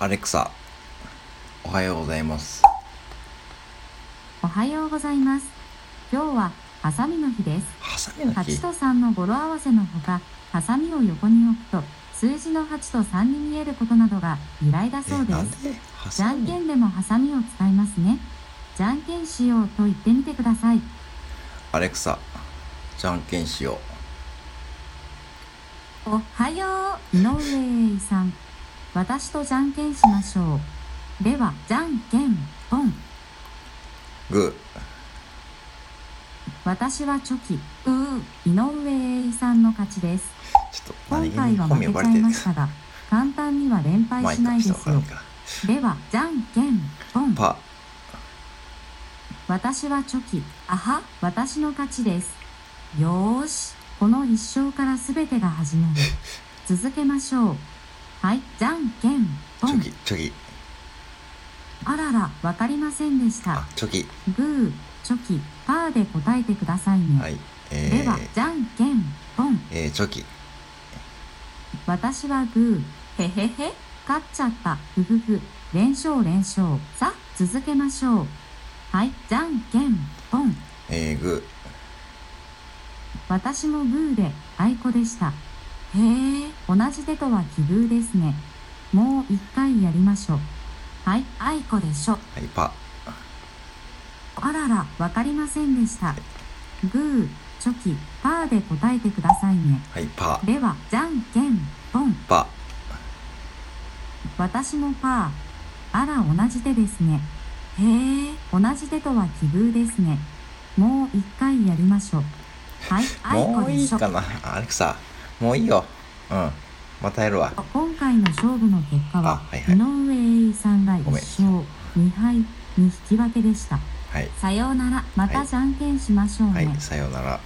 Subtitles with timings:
[0.00, 0.48] アレクサ、
[1.64, 2.62] おはようございます。
[4.40, 5.46] おはようございます。
[6.12, 7.66] 今日はハサミの日です。
[7.80, 10.20] ハサミの日？8と3の語呂合わせのほか、
[10.52, 11.82] ハサミを横に置くと、
[12.14, 15.34] 数字の8と3に見えることなどが由来だそうえ、で？
[16.10, 16.16] す。
[16.16, 18.20] じゃんけんでもハサミを使いますね。
[18.76, 20.80] じゃんけんしようと言ってみてください。
[21.72, 22.20] アレクサ、
[22.96, 23.80] じゃんけんしよ
[26.06, 28.32] おはよう、井上栄さん。
[28.94, 30.58] 私とじゃんけんしましょ
[31.20, 31.24] う。
[31.24, 32.36] では、じゃんけん、
[32.70, 32.88] ポン。
[34.30, 34.32] う。
[34.32, 34.54] グ
[36.64, 40.24] 私はチョキ、うー、井上栄さんの勝ちです。
[40.72, 40.74] ー。
[40.74, 42.68] ちょっと今回は負けちゃいましたが、
[43.10, 45.02] 簡単には連敗しないですよ。
[45.66, 46.80] では、じゃんけん、
[47.12, 47.34] ポン。
[47.34, 47.56] パ、
[49.48, 52.30] 私はチョキ、あは、私の勝ちです。
[52.98, 56.00] よーし、この一生からすべてが始まる。
[56.66, 57.56] 続けましょう。
[58.28, 59.26] はい、じゃんけん、
[59.58, 59.90] ポンチョ。
[59.90, 60.32] キ、チョキ。
[61.86, 64.02] あらら、わかりませんでしたあ。、チョキ。
[64.36, 67.18] グー、チョキ、パーで答えてくださいね。
[67.18, 67.38] はい。
[67.70, 69.02] えでは、じゃんけん、
[69.34, 69.54] ポン。
[69.54, 70.26] ー、えー、チョキ。
[71.86, 73.22] 私はグー。
[73.22, 73.72] へへへ。
[74.06, 74.76] 勝っちゃった。
[74.94, 75.40] ふふふ。
[75.72, 76.78] 連勝連勝。
[76.96, 78.26] さあ、続けましょう。
[78.92, 79.96] はい、じゃんけん、
[80.30, 80.54] ポン。
[80.90, 81.42] えー、グ
[83.30, 85.32] 私もグーで、あいこでした。
[85.96, 88.34] へえ、同じ手とは奇遇ですね。
[88.92, 90.38] もう一回やりましょう。
[91.04, 92.14] はい、あいこでしょ。
[92.14, 92.40] ー。
[92.40, 92.72] はい、パ。
[94.36, 96.14] あらら、わかりませんでした。
[96.92, 97.28] グー、
[97.60, 99.80] チョキ、パーで答えてくださいね。
[99.92, 100.40] はい、パ。
[100.44, 101.58] では、じゃんけん、
[101.92, 102.14] ポン。
[102.28, 102.46] パ。
[104.36, 105.30] 私もパー。
[105.92, 107.20] あら、同じ手ですね。
[107.78, 110.18] へえ、同じ手とは奇遇ですね。
[110.76, 112.22] もう一回やりましょう。
[112.88, 113.96] はい、 あいこもういでしょ。
[113.96, 114.22] いかな。
[114.44, 114.96] アレクサ、
[115.40, 115.84] もういいよ。
[116.30, 116.50] うん。
[117.00, 117.52] またやるわ。
[117.72, 121.48] 今回の勝負の結果は、あはいはい井上栄さんが1ごめん勝
[121.96, 122.44] 2敗に
[122.76, 123.78] 引き分けでした。
[124.10, 124.28] はい。
[124.40, 126.54] さようなら、またじゃんけんしましょうね。
[126.54, 127.40] はい、さようなら。